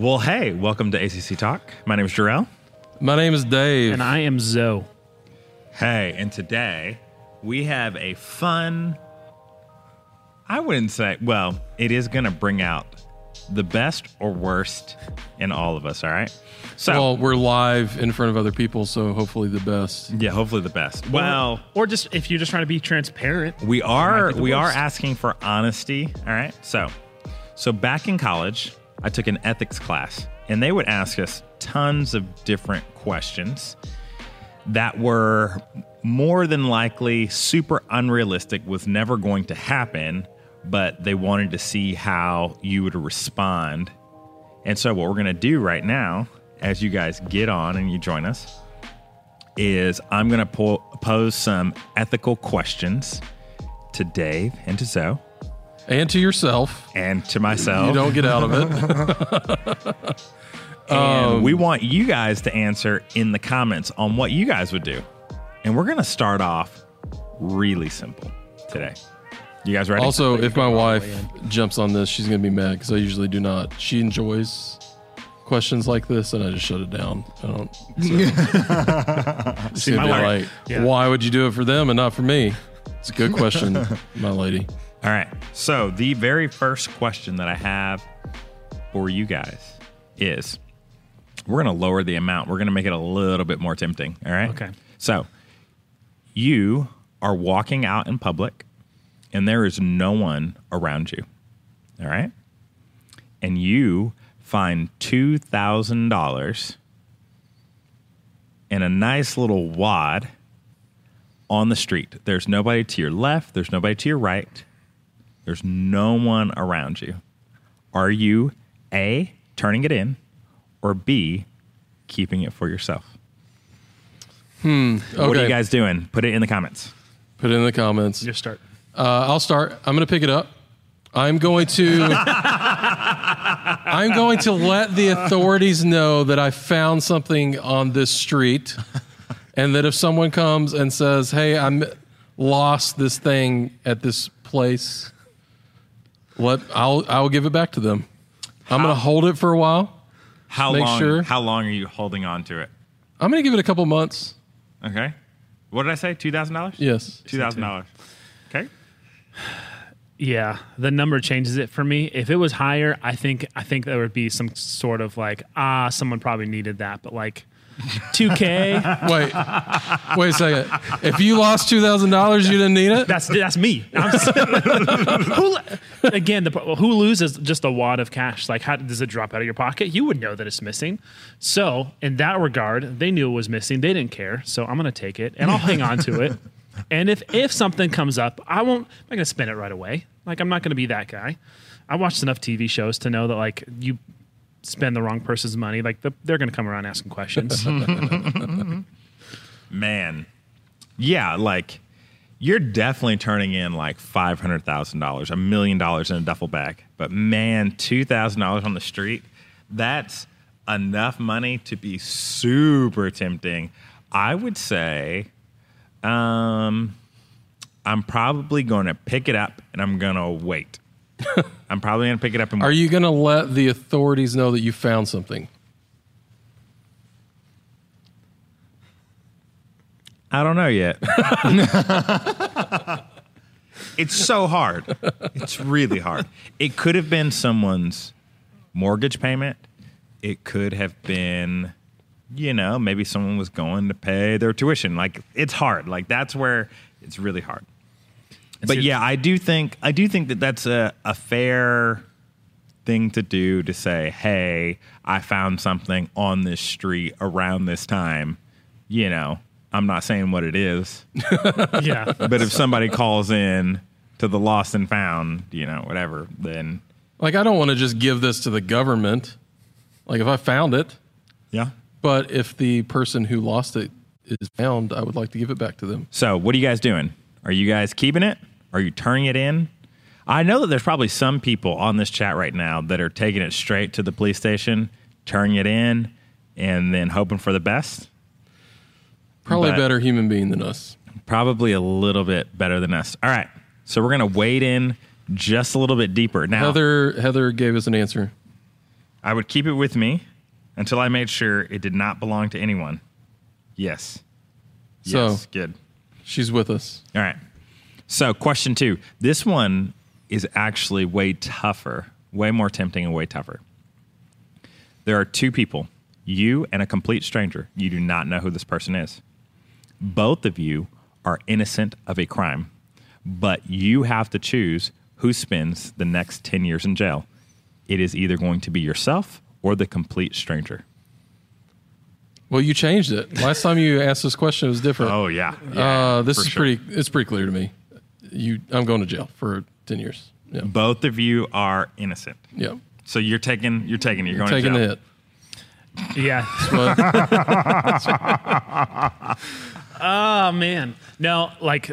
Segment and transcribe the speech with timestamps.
[0.00, 1.60] Well, hey, welcome to ACC Talk.
[1.84, 2.46] My name is Jarrell.
[3.02, 3.92] My name is Dave.
[3.92, 4.82] And I am Zoe.
[5.72, 6.98] Hey, and today
[7.42, 8.96] we have a fun.
[10.48, 12.86] I wouldn't say, well, it is going to bring out
[13.52, 14.96] the best or worst
[15.38, 16.34] in all of us, all right?
[16.78, 20.12] So, well, we're live in front of other people, so hopefully the best.
[20.12, 21.10] yeah, hopefully the best.
[21.10, 23.60] Well, Or just if you're just trying to be transparent.
[23.62, 26.54] we are might be the we are asking for honesty, all right?
[26.64, 26.88] So,
[27.54, 28.72] so back in college,
[29.02, 33.76] I took an ethics class, and they would ask us tons of different questions
[34.66, 35.60] that were
[36.02, 40.26] more than likely super unrealistic, was never going to happen,
[40.64, 43.90] but they wanted to see how you would respond.
[44.64, 46.28] And so, what we're going to do right now,
[46.60, 48.60] as you guys get on and you join us,
[49.56, 53.20] is I'm going to po- pose some ethical questions
[53.92, 55.18] to Dave and to Zoe
[55.90, 56.88] And to yourself.
[56.94, 57.88] and to myself.
[57.88, 60.22] You don't get out of it.
[60.90, 64.72] And um, we want you guys to answer in the comments on what you guys
[64.72, 65.02] would do.
[65.62, 66.84] And we're going to start off
[67.38, 68.32] really simple
[68.68, 68.94] today.
[69.64, 70.02] You guys ready?
[70.02, 71.06] Also, if my wife
[71.48, 73.72] jumps on this, she's going to be mad because I usually do not.
[73.78, 74.78] She enjoys
[75.44, 77.24] questions like this, and I just shut it down.
[77.42, 77.74] I don't.
[77.74, 79.74] So.
[79.76, 80.82] She's my be like, yeah.
[80.82, 82.54] why would you do it for them and not for me?
[82.98, 83.78] It's a good question,
[84.16, 84.66] my lady.
[85.02, 85.28] All right.
[85.52, 88.04] So, the very first question that I have
[88.92, 89.78] for you guys
[90.18, 90.58] is
[91.46, 92.48] we're going to lower the amount.
[92.48, 94.16] We're going to make it a little bit more tempting.
[94.26, 94.50] All right.
[94.50, 94.70] Okay.
[94.98, 95.26] So,
[96.34, 96.88] you
[97.22, 98.64] are walking out in public
[99.32, 101.24] and there is no one around you.
[102.00, 102.32] All right.
[103.40, 106.76] And you find $2,000
[108.70, 110.28] in a nice little wad
[111.48, 112.16] on the street.
[112.24, 114.64] There's nobody to your left, there's nobody to your right,
[115.44, 117.20] there's no one around you.
[117.92, 118.52] Are you
[118.92, 120.16] A, turning it in,
[120.82, 121.46] or B,
[122.06, 123.16] keeping it for yourself?
[125.14, 125.26] Okay.
[125.26, 126.08] What are you guys doing?
[126.12, 126.92] Put it in the comments.
[127.38, 128.20] Put it in the comments.
[128.20, 128.60] Just start.
[128.94, 129.72] Uh, I'll start.
[129.86, 130.48] I'm going to pick it up.
[131.14, 132.02] I'm going to.
[133.82, 138.76] I'm going to let the authorities know that I found something on this street,
[139.54, 141.84] and that if someone comes and says, "Hey, I am
[142.36, 145.10] lost this thing at this place,"
[146.40, 148.06] let I'll I'll give it back to them.
[148.68, 150.00] I'm going to hold it for a while.
[150.48, 150.98] How Make long?
[150.98, 151.22] sure.
[151.22, 152.70] How long are you holding on to it?
[153.20, 154.34] I'm going to give it a couple months.
[154.84, 155.12] Okay.
[155.70, 156.14] What did I say?
[156.14, 156.74] Two thousand dollars.
[156.78, 157.22] Yes.
[157.26, 157.86] Two thousand dollars.
[158.48, 158.68] Okay.
[160.18, 162.04] Yeah, the number changes it for me.
[162.12, 165.42] If it was higher, I think I think there would be some sort of like
[165.56, 167.46] ah, someone probably needed that, but like
[167.80, 170.16] 2K, Wait.
[170.18, 170.80] Wait a second.
[171.02, 173.06] If you lost two thousand dollars, you didn't need it.
[173.08, 173.84] that's that's me.
[173.94, 174.28] I'm just-
[175.34, 175.56] who,
[176.08, 178.48] again, the, who loses just a wad of cash?
[178.48, 179.88] Like, how does it drop out of your pocket?
[179.94, 180.98] You would know that it's missing.
[181.38, 183.80] So, in that regard, they knew it was missing.
[183.80, 184.42] They didn't care.
[184.44, 186.32] So, I'm gonna take it and I'll hang on to it.
[186.90, 188.86] And if if something comes up, I won't.
[188.86, 190.06] I'm not gonna spend it right away.
[190.24, 191.36] Like, I'm not gonna be that guy.
[191.90, 193.98] I watched enough TV shows to know that like you
[194.62, 197.64] spend the wrong person's money, like the, they're gonna come around asking questions.
[199.70, 200.26] Man.
[200.96, 201.80] Yeah, like
[202.38, 206.48] you're definitely turning in like five hundred thousand dollars, a million dollars in a duffel
[206.48, 206.84] bag.
[206.96, 209.22] But man, two thousand dollars on the street,
[209.70, 210.26] that's
[210.68, 213.70] enough money to be super tempting.
[214.12, 215.26] I would say
[216.02, 216.94] um
[217.84, 220.78] I'm probably gonna pick it up and I'm gonna wait.
[221.70, 224.50] I'm probably gonna pick it up and Are you going to let the authorities know
[224.50, 225.48] that you found something?
[230.32, 230.96] I don't know yet.
[233.98, 234.84] it's so hard.
[235.34, 236.26] It's really hard.
[236.60, 238.12] It could have been someone's
[238.72, 239.56] mortgage payment.
[240.22, 241.72] It could have been,
[242.34, 244.94] you know, maybe someone was going to pay their tuition.
[244.94, 245.88] Like it's hard.
[245.88, 246.68] Like that's where
[247.02, 247.66] it's really hard.
[248.66, 252.02] But your- yeah, I do think I do think that that's a, a fair
[252.84, 258.38] thing to do to say, "Hey, I found something on this street around this time."
[258.88, 259.38] You know,
[259.72, 261.04] I'm not saying what it is,
[261.82, 263.80] yeah, but if somebody calls in
[264.18, 266.80] to the lost and found, you know, whatever, then
[267.20, 269.36] Like, I don't want to just give this to the government.
[270.06, 270.96] Like, if I found it,
[271.52, 271.70] yeah.
[272.02, 273.90] but if the person who lost it
[274.26, 276.08] is found, I would like to give it back to them.
[276.10, 277.14] So, what are you guys doing?
[277.44, 278.38] Are you guys keeping it?
[278.72, 279.68] Are you turning it in?
[280.26, 283.42] I know that there's probably some people on this chat right now that are taking
[283.42, 284.90] it straight to the police station,
[285.26, 286.12] turning it in,
[286.56, 288.08] and then hoping for the best.
[289.44, 290.96] Probably But- better human being than us.
[291.26, 293.16] Probably a little bit better than us.
[293.22, 293.48] All right.
[293.84, 294.96] So, we're going to wade in
[295.34, 296.46] just a little bit deeper.
[296.46, 298.30] Now, Heather Heather gave us an answer.
[299.22, 300.22] I would keep it with me
[300.76, 303.00] until I made sure it did not belong to anyone.
[303.74, 304.20] Yes.
[305.02, 305.46] So- Yes.
[305.50, 305.74] Good.
[306.24, 307.02] She's with us.
[307.14, 307.36] All right.
[308.10, 308.98] So, question two.
[309.20, 309.94] This one
[310.28, 313.60] is actually way tougher, way more tempting, and way tougher.
[315.04, 315.86] There are two people,
[316.24, 317.68] you and a complete stranger.
[317.76, 319.22] You do not know who this person is.
[320.00, 320.88] Both of you
[321.24, 322.72] are innocent of a crime,
[323.24, 327.26] but you have to choose who spends the next 10 years in jail.
[327.86, 330.84] It is either going to be yourself or the complete stranger.
[332.50, 333.40] Well, you changed it.
[333.40, 335.12] Last time you asked this question, it was different.
[335.12, 335.54] Oh, yeah.
[335.76, 336.60] uh, this is sure.
[336.60, 336.80] pretty.
[336.88, 337.70] It's pretty clear to me.
[338.30, 340.30] You, I'm going to jail for ten years.
[340.52, 342.36] Yeah, Both of you are innocent.
[342.56, 342.74] yeah.
[343.04, 344.30] So you're taking you're taking it.
[344.30, 344.96] You're going Taking to the jail.
[346.14, 346.16] hit.
[346.16, 346.46] Yeah.
[350.02, 351.90] Oh man, no, like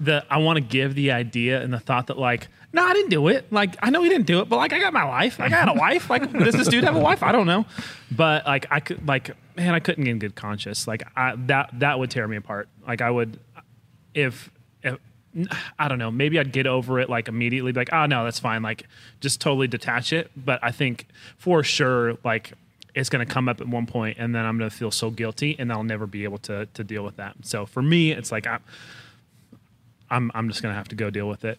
[0.00, 3.10] the I want to give the idea and the thought that like, no, I didn't
[3.10, 3.52] do it.
[3.52, 5.38] Like I know he didn't do it, but like I got my life.
[5.38, 6.10] Like I had a wife.
[6.10, 7.22] Like does this dude have a wife?
[7.22, 7.64] I don't know,
[8.10, 10.88] but like I could like man, I couldn't get in good conscience.
[10.88, 12.68] Like I, that that would tear me apart.
[12.86, 13.38] Like I would
[14.14, 14.50] if.
[15.78, 16.10] I don't know.
[16.10, 18.62] Maybe I'd get over it like immediately, like, oh no, that's fine.
[18.62, 18.86] Like,
[19.20, 20.30] just totally detach it.
[20.36, 21.06] But I think
[21.38, 22.52] for sure, like,
[22.94, 25.10] it's going to come up at one point, and then I'm going to feel so
[25.10, 27.36] guilty, and I'll never be able to to deal with that.
[27.42, 28.60] So for me, it's like I'm
[30.10, 31.58] I'm, I'm just going to have to go deal with it.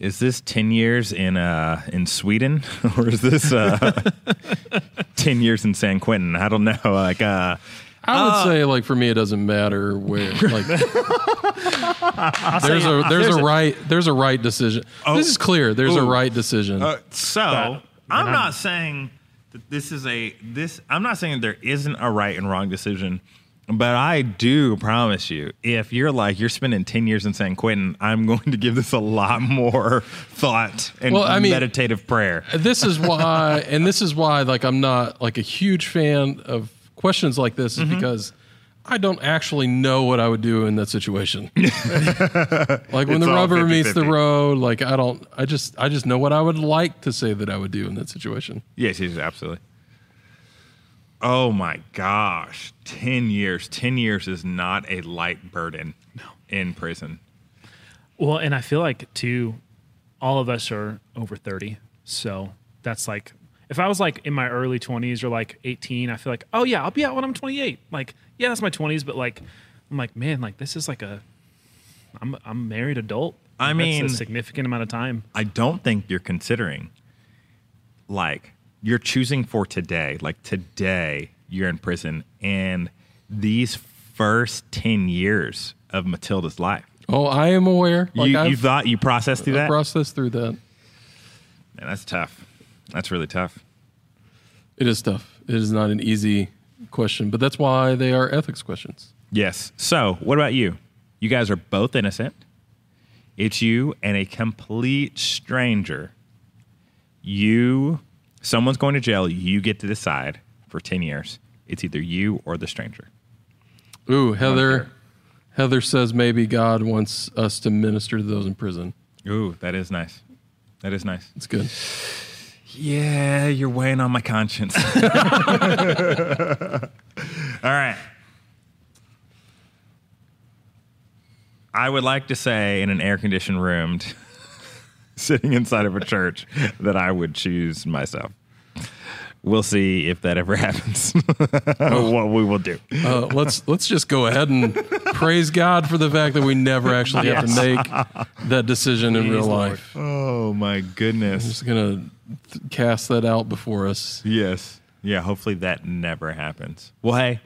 [0.00, 2.62] Is this ten years in uh in Sweden
[2.98, 4.02] or is this uh
[5.16, 6.36] ten years in San Quentin?
[6.36, 6.78] I don't know.
[6.84, 7.56] Like uh
[8.06, 10.32] I would say, like for me, it doesn't matter where.
[10.42, 10.66] Like,
[12.62, 14.84] there's a there's, a, right there's a right decision.
[15.14, 15.74] this is clear.
[15.74, 16.82] There's a right decision.
[16.82, 17.82] Uh, so But-
[18.14, 19.10] I'm not I'm- saying
[19.52, 20.80] that this is a this.
[20.90, 23.20] I'm not saying there isn't a right and wrong decision,
[23.68, 27.96] but I do promise you, if you're like you're spending ten years in San Quentin,
[28.00, 32.44] I'm going to give this a lot more thought and Well, I mean- meditative prayer.
[32.54, 36.70] this is why, and this is why, like I'm not like a huge fan of
[37.04, 37.90] questions like this, Mm-hmm.
[37.90, 38.32] is because
[38.86, 41.50] I don't actually know what I would do in that situation.
[41.56, 41.66] like
[43.08, 44.08] when It's the all rubber meets the 50-50.
[44.10, 47.34] road, like I don't, I just, I just know what I would like to say
[47.34, 48.62] that I would do in that situation.
[48.76, 49.60] Yes, yes, absolutely.
[51.20, 53.68] Oh my gosh, ten years.
[53.68, 56.22] Ten years is not a light burden no.
[56.48, 57.20] in prison.
[58.18, 59.54] Well, and I feel like too,
[60.20, 62.52] all of us are over thirty, so
[62.82, 63.32] that's like
[63.70, 66.64] if I was like in my early twenties or like eighteen, I feel like oh
[66.64, 67.78] yeah, I'll be out when I'm twenty eight.
[67.90, 69.40] Like yeah, that's my twenties, but like
[69.90, 71.20] I'm like man, like this is like a
[72.20, 73.36] I'm I'm married adult.
[73.58, 75.24] I That's mean- a significant amount of time.
[75.34, 76.90] I don't think you're considering
[78.08, 78.52] like
[78.82, 80.18] you're choosing for today.
[80.20, 82.90] Like today, you're in prison, and
[83.30, 86.84] these first ten years of Matilda's life.
[87.08, 88.10] Oh, I am aware.
[88.14, 89.68] Like you, you thought you processed through that?
[89.68, 90.52] processed through that.
[90.52, 90.58] Man,
[91.88, 92.44] that's tough.
[92.90, 93.64] That's really tough.
[94.76, 95.40] It is tough.
[95.48, 96.50] It is not an easy
[96.90, 99.12] question, but that's why they are ethics questions.
[99.30, 99.72] Yes.
[99.76, 100.76] So, what about you?
[101.20, 102.34] You guys are both innocent.
[103.36, 106.12] It's you and a complete stranger.
[107.22, 108.00] You,
[108.42, 109.28] someone's going to jail.
[109.28, 111.38] You get to decide for 10 years.
[111.66, 113.08] It's either you or the stranger.
[114.10, 114.90] Ooh, Heather.
[115.52, 118.92] Heather says maybe God wants us to minister to those in prison.
[119.26, 120.20] Ooh, that is nice.
[120.82, 121.30] That is nice.
[121.36, 121.70] It's good.
[122.76, 124.76] Yeah, you're weighing on my conscience.
[124.96, 125.02] All
[127.62, 127.96] right.
[131.72, 133.98] I would like to say in an air conditioned room,
[135.16, 136.46] sitting inside of a church,
[136.80, 138.32] that I would choose myself.
[139.44, 141.12] We'll see if that ever happens.
[141.78, 142.78] what we will do.
[143.04, 144.74] Uh, let's let's just go ahead and
[145.14, 149.28] praise God for the fact that we never actually have to make that decision in
[149.28, 149.70] real the Lord.
[149.72, 149.92] life.
[149.94, 151.44] Oh my goodness.
[151.44, 152.04] Just gonna
[152.50, 154.22] th- cast that out before us.
[154.24, 154.80] Yes.
[155.02, 156.90] Yeah, hopefully that never happens.
[157.02, 157.40] Well, hey,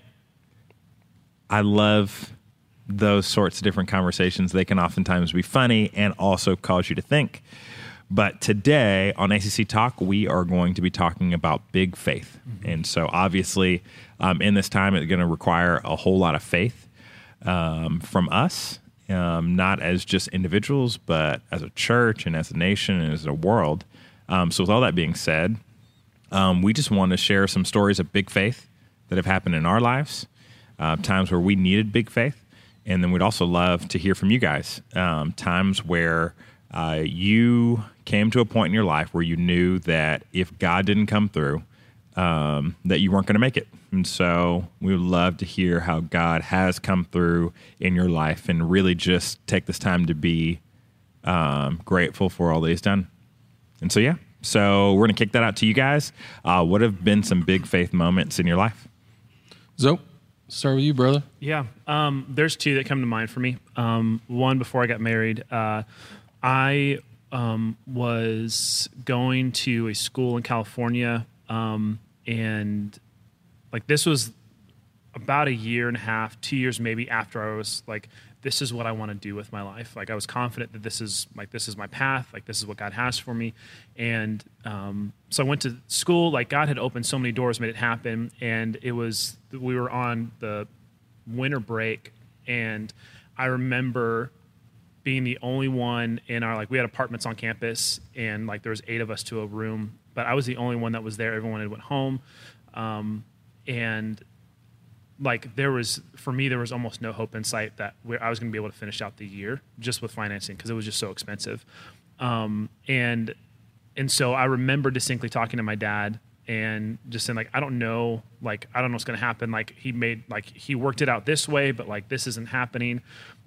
[1.51, 2.33] I love
[2.87, 4.53] those sorts of different conversations.
[4.53, 7.43] They can oftentimes be funny and also cause you to think.
[8.11, 12.39] But today on ACC Talk, we are going to be talking about big faith.
[12.65, 13.83] And so, obviously,
[14.19, 16.89] um, in this time, it's going to require a whole lot of faith
[17.43, 18.79] um, from us,
[19.11, 23.27] um, not as just individuals, but as a church and as a nation and as
[23.27, 23.85] a world.
[24.29, 25.57] Um, so, with all that being said,
[26.33, 28.69] um, we just want to share some stories of big faith
[29.09, 30.27] that have happened in our lives,
[30.79, 32.43] uh, times where we needed big faith.
[32.87, 36.35] And then we'd also love to hear from you guys, um, times where
[36.71, 40.87] uh, you came to a point in your life where you knew that if God
[40.87, 41.63] didn't come through,
[42.17, 43.69] um, that you weren't going to make it.
[43.93, 48.49] And so we would love to hear how God has come through in your life
[48.49, 50.61] and really just take this time to be
[51.25, 53.09] um, grateful for all that He's done.
[53.83, 56.11] And so, yeah, So we're going to kick that out to you guys.
[56.47, 58.89] Uh, what have been some big faith moments in your life?
[59.79, 60.01] Zoe,
[60.49, 61.23] start with you, brother.
[61.41, 63.59] Yeah, um, there's two that come to mind for me.
[63.77, 65.83] Um, one before I got married, uh,
[66.43, 67.01] I
[67.33, 72.99] um, was going to a school in California, um, and
[73.73, 74.33] like this was
[75.15, 78.09] about a year and a half, two years maybe after I was like,
[78.43, 79.97] this is what I want to do with my life.
[79.97, 82.67] Like I was confident that this is like this is my path, like this is
[82.67, 83.55] what God has for me,
[83.97, 86.31] and um, so I went to school.
[86.31, 89.91] Like God had opened so many doors, made it happen, and it was we were
[89.91, 90.67] on the
[91.27, 92.13] winter break,
[92.47, 92.93] and
[93.37, 94.31] I remember
[95.09, 98.69] being the only one in our like we had apartments on campus, and like there
[98.69, 101.17] was eight of us to a room, but I was the only one that was
[101.17, 101.33] there.
[101.33, 102.21] Everyone had went home,
[102.75, 103.25] um,
[103.67, 104.23] and
[105.19, 108.39] like there was for me there was almost no hope in sight that I was
[108.39, 110.85] going to be able to finish out the year just with financing because it was
[110.85, 111.65] just so expensive,
[112.21, 113.35] um, and
[113.97, 117.79] and so I remember distinctly talking to my dad and just saying like I don't
[117.79, 119.53] know like I don't know what's going to happen.
[119.53, 123.01] Like he made like he worked it out this way but like this isn't happening.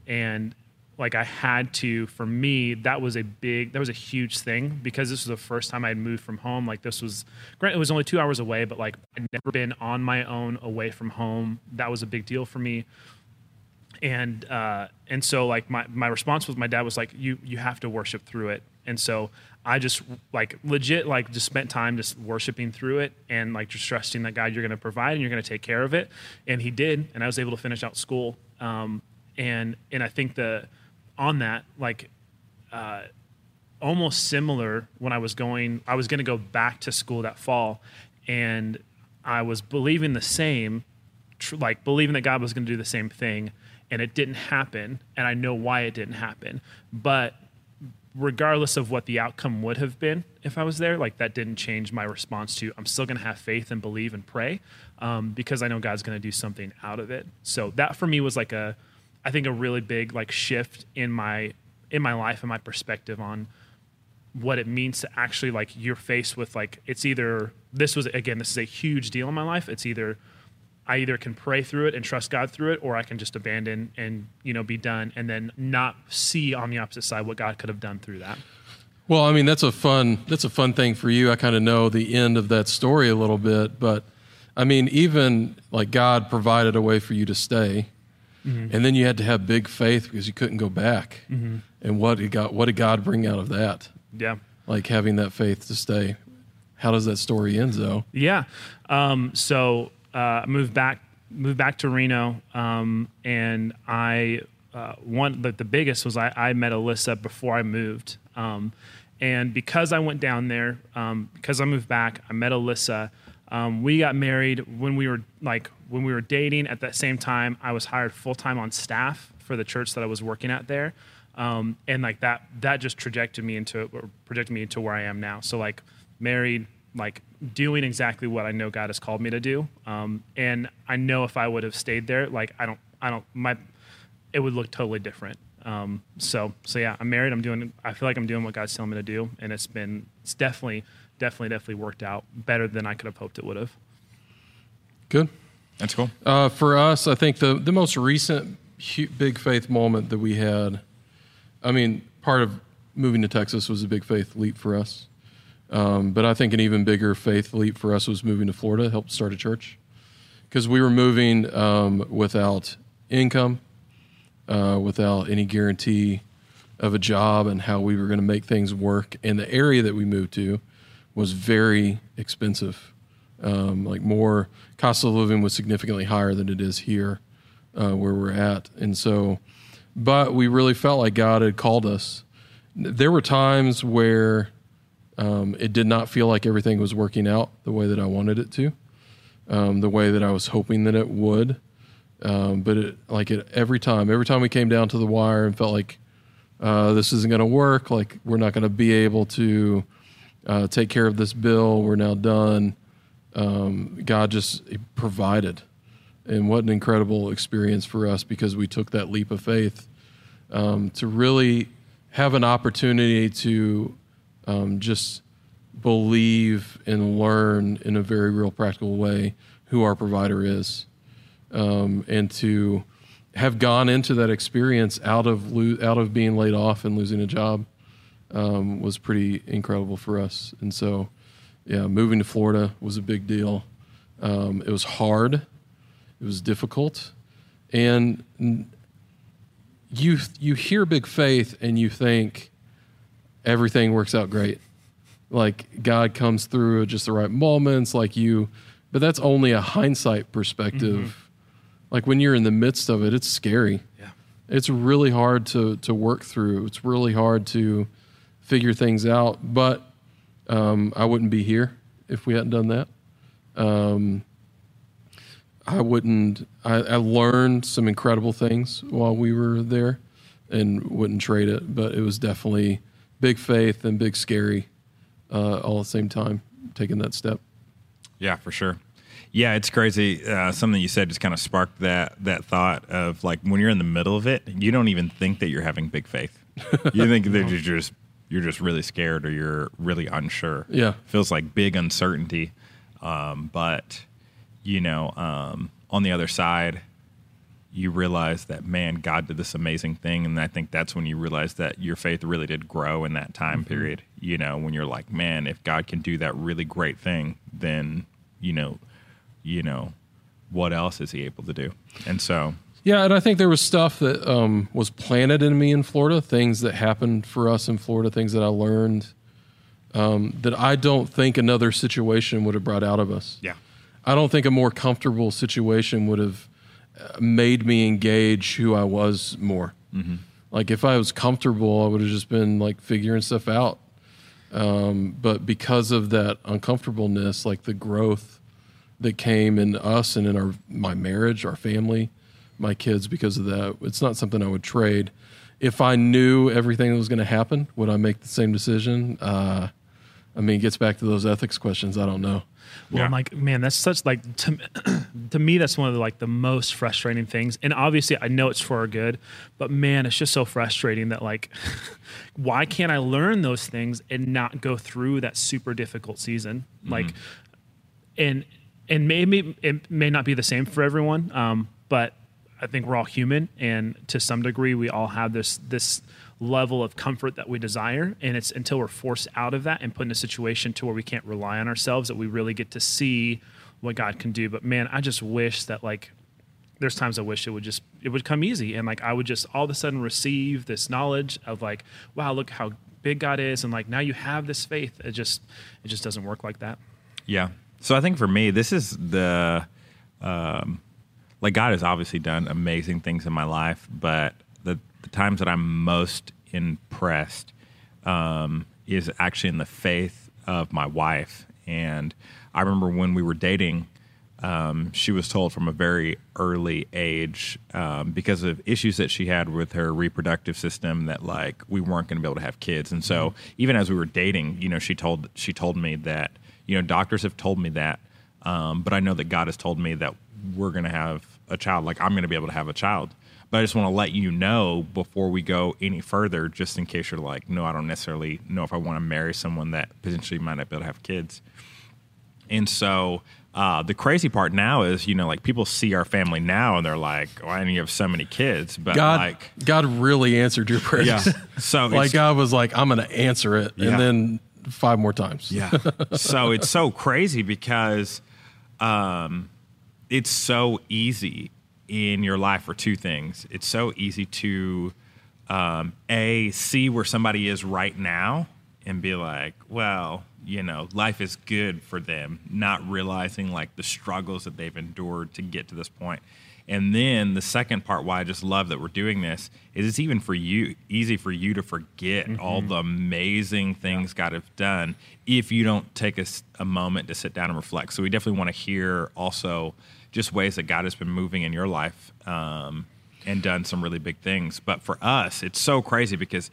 [0.08, 0.56] And
[0.98, 4.80] like I had to for me that was a big that was a huge thing
[4.84, 6.68] because this was the first time I had moved from home.
[6.68, 7.26] Like this was
[7.60, 10.60] granted it was only 2 hours away but like I'd never been on my own
[10.62, 11.60] away from home.
[11.74, 12.86] That was a big deal for me.
[14.02, 17.58] And uh and so like my my response was my dad was like you you
[17.58, 18.64] have to worship through it.
[18.86, 19.30] And so
[19.66, 20.02] I just
[20.34, 24.34] like legit like just spent time just worshiping through it and like just trusting that
[24.34, 26.10] God you're going to provide and you're going to take care of it.
[26.48, 28.38] And he did and I was able to finish out school.
[28.60, 29.02] Um
[29.38, 30.68] and and I think the
[31.22, 32.10] on that, like
[32.72, 33.04] uh,
[33.80, 37.38] almost similar when I was going, I was going to go back to school that
[37.38, 37.80] fall,
[38.28, 38.80] and
[39.24, 40.84] I was believing the same,
[41.38, 43.52] tr- like believing that God was going to do the same thing,
[43.92, 46.60] and it didn't happen, and I know why it didn't happen,
[46.92, 47.36] but
[48.16, 51.56] regardless of what the outcome would have been if I was there, like that didn't
[51.56, 54.60] change my response to I'm still going to have faith and believe and pray
[55.00, 57.28] um, because I know God's going to do something out of it.
[57.44, 58.76] So that for me was like a
[59.24, 61.54] I think a really big like shift in my
[61.90, 63.48] in my life and my perspective on
[64.34, 68.38] what it means to actually like you're faced with like it's either this was again
[68.38, 70.18] this is a huge deal in my life it's either
[70.88, 73.36] I either can pray through it and trust God through it or I can just
[73.36, 77.38] abandon and you know be done and then not see on the opposite side what
[77.38, 78.38] God could have done through that.
[79.08, 81.32] Well, I mean that's a fun that's a fun thing for you.
[81.32, 84.06] I kind of know the end of that story a little bit, but
[84.56, 87.88] I mean even like God provided a way for you to stay
[88.46, 88.76] Mm-hmm.
[88.76, 91.22] And then you had to have big faith because you couldn't go back.
[91.30, 91.58] Mm-hmm.
[91.82, 93.90] And what did God what did God bring out of that?
[94.18, 94.38] Yeah.
[94.68, 96.16] Like having that faith to stay.
[96.76, 98.06] How does that story end though?
[98.12, 98.46] Yeah.
[98.90, 104.42] Um, so uh, I moved back moved back to Reno um, and I
[104.74, 108.18] uh, one the, the biggest was I, I met Alyssa before I moved.
[108.36, 108.74] Um,
[109.20, 113.12] and because I went down there, um, because I moved back, I met Alyssa.
[113.52, 116.68] Um, we got married when we were like when we were dating.
[116.68, 120.04] At that same time, I was hired full time on staff for the church that
[120.04, 120.94] I was working at there,
[121.36, 125.04] um, and like that that just trajected me into or projected me into where I
[125.04, 125.42] am now.
[125.42, 125.84] So like
[126.20, 126.66] married,
[126.96, 127.22] like
[127.54, 131.26] doing exactly what I know God has called me to do, um, and I know
[131.26, 133.58] if I would have stayed there, like I don't I don't my
[134.32, 135.38] it would look totally different.
[135.66, 137.34] Um, so so yeah, I'm married.
[137.34, 137.74] I'm doing.
[137.84, 140.34] I feel like I'm doing what God's telling me to do, and it's been it's
[140.34, 140.84] definitely
[141.22, 143.72] definitely, definitely worked out better than I could have hoped it would have.
[145.08, 145.30] Good.
[145.78, 146.10] That's cool.
[146.26, 148.58] Uh, for us, I think the, the most recent
[149.18, 150.82] big faith moment that we had,
[151.64, 152.60] I mean, part of
[152.96, 155.08] moving to Texas was a big faith leap for us.
[155.70, 158.90] Um, but I think an even bigger faith leap for us was moving to Florida,
[158.90, 159.78] helped start a church.
[160.50, 162.76] Because we were moving um, without
[163.10, 163.62] income,
[164.52, 166.22] uh, without any guarantee
[166.80, 169.16] of a job and how we were going to make things work.
[169.24, 170.60] And the area that we moved to
[171.16, 172.94] was very expensive.
[173.42, 177.20] Um, like more cost of living was significantly higher than it is here
[177.76, 179.40] uh, where we're at, and so,
[179.96, 182.24] but we really felt like God had called us.
[182.76, 184.50] There were times where
[185.18, 188.38] um, it did not feel like everything was working out the way that I wanted
[188.38, 188.74] it to,
[189.48, 191.60] um, the way that I was hoping that it would.
[192.22, 195.46] Um, but it, like it, every time, every time we came down to the wire
[195.46, 195.98] and felt like
[196.60, 199.84] uh, this isn't going to work, like we're not going to be able to
[200.46, 201.82] uh, take care of this bill.
[201.82, 202.76] We're now done.
[203.34, 204.64] Um, God just
[204.96, 205.62] provided.
[206.26, 209.88] And what an incredible experience for us because we took that leap of faith
[210.52, 211.70] um, to really
[212.12, 213.98] have an opportunity to
[214.48, 215.22] um, just
[215.80, 219.34] believe and learn in a very real practical way
[219.66, 220.86] who our provider is.
[221.52, 222.84] Um, and to
[223.36, 227.20] have gone into that experience out of lo- out of being laid off and losing
[227.22, 227.66] a job
[228.32, 230.54] um, was pretty incredible for us.
[230.62, 231.10] And so,
[231.66, 233.64] yeah, moving to Florida was a big deal.
[234.22, 237.12] Um, it was hard, it was difficult,
[237.74, 238.24] and
[239.90, 242.52] you you hear big faith and you think
[243.44, 244.62] everything works out great
[245.32, 248.50] like God comes through at just the right moments, like you,
[248.92, 250.96] but that's only a hindsight perspective.
[250.98, 251.10] Mm-hmm.
[251.92, 253.82] Like when you're in the midst of it, it's scary.
[254.00, 254.10] Yeah.
[254.50, 256.66] It's really hard to, to work through.
[256.66, 257.88] It's really hard to
[258.40, 259.40] figure things out.
[259.54, 259.84] But
[260.48, 262.88] um, I wouldn't be here if we hadn't done that.
[263.56, 264.24] Um,
[265.68, 270.00] I wouldn't, I, I learned some incredible things while we were there
[270.50, 272.82] and wouldn't trade it, but it was definitely
[273.20, 274.68] big faith and big scary
[275.32, 276.42] uh, all at the same time,
[276.74, 277.40] taking that step.
[278.20, 278.80] Yeah, for sure.
[279.32, 280.26] Yeah, it's crazy.
[280.26, 283.70] Uh, something you said just kind of sparked that that thought of like when you're
[283.70, 286.38] in the middle of it, you don't even think that you're having big faith.
[286.94, 287.94] You think that you're just
[288.30, 290.66] you're just really scared or you're really unsure.
[290.70, 292.52] Yeah, feels like big uncertainty.
[293.02, 294.04] Um, but
[294.64, 296.82] you know, um, on the other side,
[297.74, 301.16] you realize that man god did this amazing thing and i think that's when you
[301.16, 303.74] realize that your faith really did grow in that time mm-hmm.
[303.74, 307.38] period you know when you're like man if god can do that really great thing
[307.54, 308.06] then
[308.42, 308.78] you know
[309.44, 309.94] you know
[310.50, 311.72] what else is he able to do
[312.06, 315.72] and so yeah and i think there was stuff that um, was planted in me
[315.72, 319.14] in florida things that happened for us in florida things that i learned
[319.94, 323.54] um, that i don't think another situation would have brought out of us yeah
[324.06, 326.48] i don't think a more comfortable situation would have
[327.20, 329.74] made me engage who I was more.
[329.94, 330.16] Mm-hmm.
[330.52, 333.80] Like if I was comfortable, I would have just been like figuring stuff out.
[334.52, 338.40] Um, but because of that uncomfortableness, like the growth
[339.02, 342.10] that came in us and in our my marriage, our family,
[342.58, 345.12] my kids, because of that, it's not something I would trade.
[345.60, 349.18] If I knew everything that was going to happen, would I make the same decision?
[349.20, 349.70] Uh,
[350.36, 351.98] I mean, it gets back to those ethics questions.
[351.98, 352.44] I don't know.
[352.90, 353.06] Well, yeah.
[353.06, 354.58] I'm like, man, that's such like to,
[355.32, 357.58] to me that's one of the like the most frustrating things.
[357.62, 359.20] And obviously, I know it's for our good,
[359.58, 361.50] but man, it's just so frustrating that like,
[362.36, 366.66] why can't I learn those things and not go through that super difficult season?
[366.84, 366.92] Mm-hmm.
[366.92, 367.14] Like,
[368.18, 368.46] and
[368.92, 372.14] and maybe it may not be the same for everyone, um, but
[372.62, 376.04] I think we're all human, and to some degree, we all have this this
[376.42, 378.16] level of comfort that we desire.
[378.20, 380.96] And it's until we're forced out of that and put in a situation to where
[380.96, 383.42] we can't rely on ourselves that we really get to see
[383.80, 384.50] what God can do.
[384.50, 386.12] But man, I just wish that like
[386.80, 389.28] there's times I wish it would just it would come easy and like I would
[389.28, 391.84] just all of a sudden receive this knowledge of like,
[392.16, 392.72] wow, look how
[393.04, 395.00] big God is and like now you have this faith.
[395.04, 395.42] It just
[395.84, 396.80] it just doesn't work like that.
[397.28, 397.50] Yeah.
[397.82, 399.66] So I think for me, this is the
[400.22, 400.82] um
[401.42, 405.48] like God has obviously done amazing things in my life, but the the times that
[405.48, 407.54] I'm most impressed
[408.06, 411.48] um, is actually in the faith of my wife.
[411.68, 412.14] And
[412.54, 413.88] I remember when we were dating,
[414.44, 419.28] um, she was told from a very early age um, because of issues that she
[419.28, 422.60] had with her reproductive system that like we weren't going to be able to have
[422.60, 422.92] kids.
[422.92, 423.54] And so mm-hmm.
[423.58, 426.32] even as we were dating, you know, she told she told me that
[426.66, 428.00] you know doctors have told me that,
[428.44, 430.16] um, but I know that God has told me that
[430.56, 431.86] we're going to have a child.
[431.86, 433.14] Like I'm going to be able to have a child.
[433.50, 436.86] But I just want to let you know before we go any further, just in
[436.86, 439.90] case you're like, no, I don't necessarily know if I want to marry someone that
[440.02, 441.42] potentially might not be able to have kids.
[442.50, 443.22] And so
[443.54, 446.86] uh, the crazy part now is, you know, like people see our family now and
[446.86, 448.78] they're like, why do you have so many kids?
[448.78, 451.08] But God, like, God really answered your prayers.
[451.08, 451.34] Yeah.
[451.58, 453.74] So like God was like, I'm going to answer it.
[453.76, 453.90] Yeah.
[453.90, 455.52] And then five more times.
[455.52, 455.72] Yeah.
[456.14, 458.22] so it's so crazy because
[458.80, 459.50] um,
[460.10, 461.52] it's so easy
[461.88, 463.46] in your life for two things.
[463.50, 464.94] It's so easy to
[465.50, 468.48] um, a see where somebody is right now
[468.86, 473.84] and be like, well, you know, life is good for them, not realizing like the
[473.84, 476.22] struggles that they've endured to get to this point.
[476.68, 480.00] And then the second part, why I just love that we're doing this, is it's
[480.00, 482.42] even for you easy for you to forget mm-hmm.
[482.42, 484.24] all the amazing things yeah.
[484.24, 486.26] God has done if you don't take a,
[486.60, 487.94] a moment to sit down and reflect.
[487.94, 489.74] So we definitely want to hear also
[490.12, 492.86] just ways that God has been moving in your life um,
[493.26, 494.60] and done some really big things.
[494.60, 496.52] But for us, it's so crazy because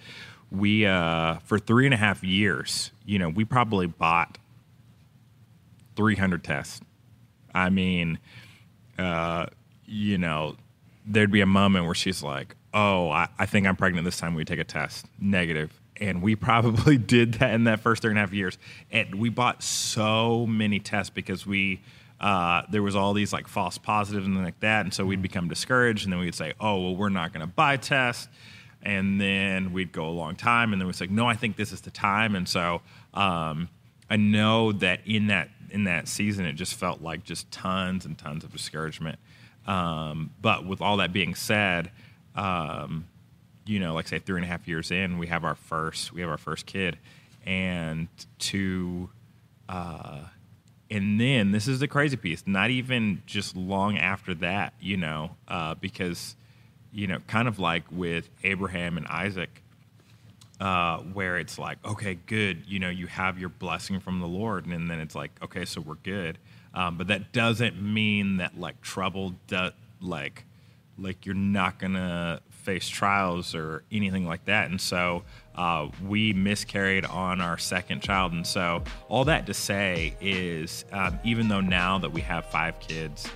[0.50, 4.38] we, uh, for three and a half years, you know, we probably bought
[5.96, 6.80] 300 tests.
[7.54, 8.18] I mean,
[8.98, 9.46] uh,
[9.86, 10.56] you know,
[11.06, 14.34] there'd be a moment where she's like, oh, I, I think I'm pregnant this time.
[14.34, 18.18] We take a test, negative and we probably did that in that first three and
[18.18, 18.58] a half years.
[18.90, 21.80] And we bought so many tests because we
[22.20, 25.48] uh, there was all these like false positives and like that, and so we'd become
[25.48, 28.28] discouraged, and then we'd say, "Oh, well, we're not going to buy tests."
[28.82, 31.72] And then we'd go a long time, and then we'd like, no, I think this
[31.72, 32.80] is the time, and so
[33.14, 33.68] um,
[34.08, 38.16] I know that in that in that season, it just felt like just tons and
[38.16, 39.18] tons of discouragement.
[39.66, 41.90] Um, but with all that being said,
[42.34, 43.06] um,
[43.66, 46.22] you know, like say three and a half years in, we have our first we
[46.22, 46.98] have our first kid,
[47.44, 49.10] and to
[49.68, 50.20] uh,
[50.90, 52.44] and then this is the crazy piece.
[52.46, 56.34] Not even just long after that, you know, uh, because
[56.92, 59.62] you know, kind of like with Abraham and Isaac,
[60.60, 64.66] uh, where it's like, okay, good, you know, you have your blessing from the Lord,
[64.66, 66.38] and then it's like, okay, so we're good.
[66.74, 69.70] Um, but that doesn't mean that like trouble, do,
[70.00, 70.44] like,
[70.98, 74.68] like you're not gonna face trials or anything like that.
[74.68, 75.22] And so
[75.54, 81.18] uh, we miscarried on our second child, and so all that to say is, um,
[81.24, 83.28] even though now that we have five kids,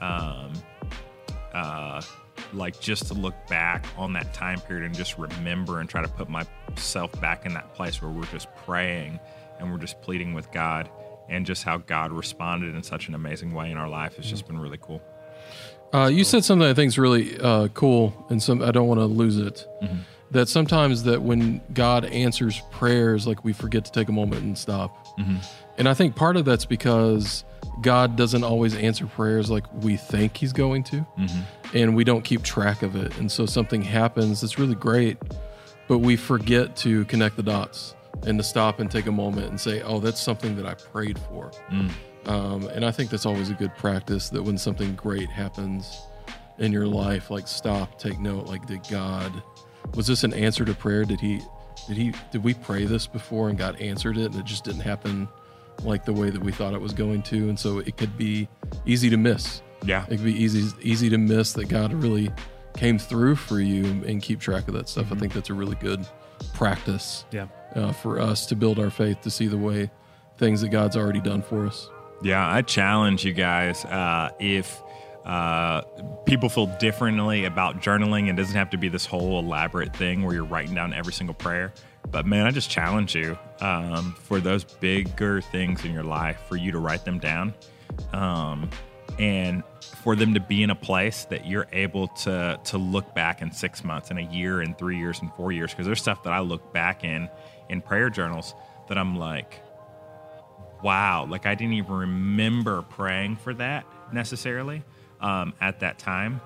[0.00, 0.52] um,
[1.52, 2.00] uh,
[2.52, 6.08] like just to look back on that time period and just remember and try to
[6.08, 9.20] put myself back in that place where we're just praying
[9.58, 10.88] and we're just pleading with God
[11.28, 14.46] and just how God responded in such an amazing way in our life has just
[14.46, 15.02] been really cool.
[15.92, 19.00] Uh, you said something I think is really uh, cool, and some I don't want
[19.00, 19.66] to lose it.
[20.30, 24.56] That sometimes that when God answers prayers, like we forget to take a moment and
[24.58, 25.06] stop.
[25.78, 27.44] And I think part of that's because
[27.80, 31.06] God doesn't always answer prayers like we think He's going to,
[31.74, 33.16] and we don't keep track of it.
[33.18, 35.18] And so something happens that's really great,
[35.86, 37.94] but we forget to connect the dots
[38.26, 41.18] and to stop and take a moment and say, "Oh, that's something that I prayed
[41.18, 41.50] for."
[42.26, 46.02] Um, and I think that's always a good practice that when something great happens
[46.58, 49.42] in your life, like stop, take note, like did God
[49.94, 51.04] was this an answer to prayer?
[51.04, 51.40] Did he
[51.86, 54.80] did he did we pray this before and God answered it and it just didn't
[54.80, 55.28] happen
[55.84, 57.48] like the way that we thought it was going to?
[57.48, 58.48] And so it could be
[58.84, 59.62] easy to miss.
[59.84, 60.04] Yeah.
[60.08, 62.30] It could be easy easy to miss that God really
[62.76, 65.10] came through for you and keep track of that stuff.
[65.12, 66.06] I think that's a really good
[66.54, 67.46] practice Yeah.
[67.74, 69.90] uh, for us to build our faith to see the way
[70.38, 71.88] things that God's already done for us.
[72.22, 74.80] Yeah, I challenge you guys uh, if
[75.24, 75.82] uh,
[76.24, 80.34] people feel differently about journaling, it doesn't have to be this whole elaborate thing where
[80.34, 81.72] you're writing down every single prayer.
[82.10, 86.56] But man, I just challenge you um, for those bigger things in your life for
[86.56, 87.52] you to write them down
[88.12, 88.70] um,
[89.18, 89.62] and
[90.02, 93.50] for them to be in a place that you're able to to look back in
[93.52, 95.70] six months, in a year, in three years, in four years.
[95.70, 97.28] Because there's stuff that I look back in
[97.68, 98.54] in prayer journals
[98.88, 99.60] that I'm like,
[100.82, 104.82] wow, like I didn't even remember praying for that necessarily
[105.20, 106.40] um, at that time.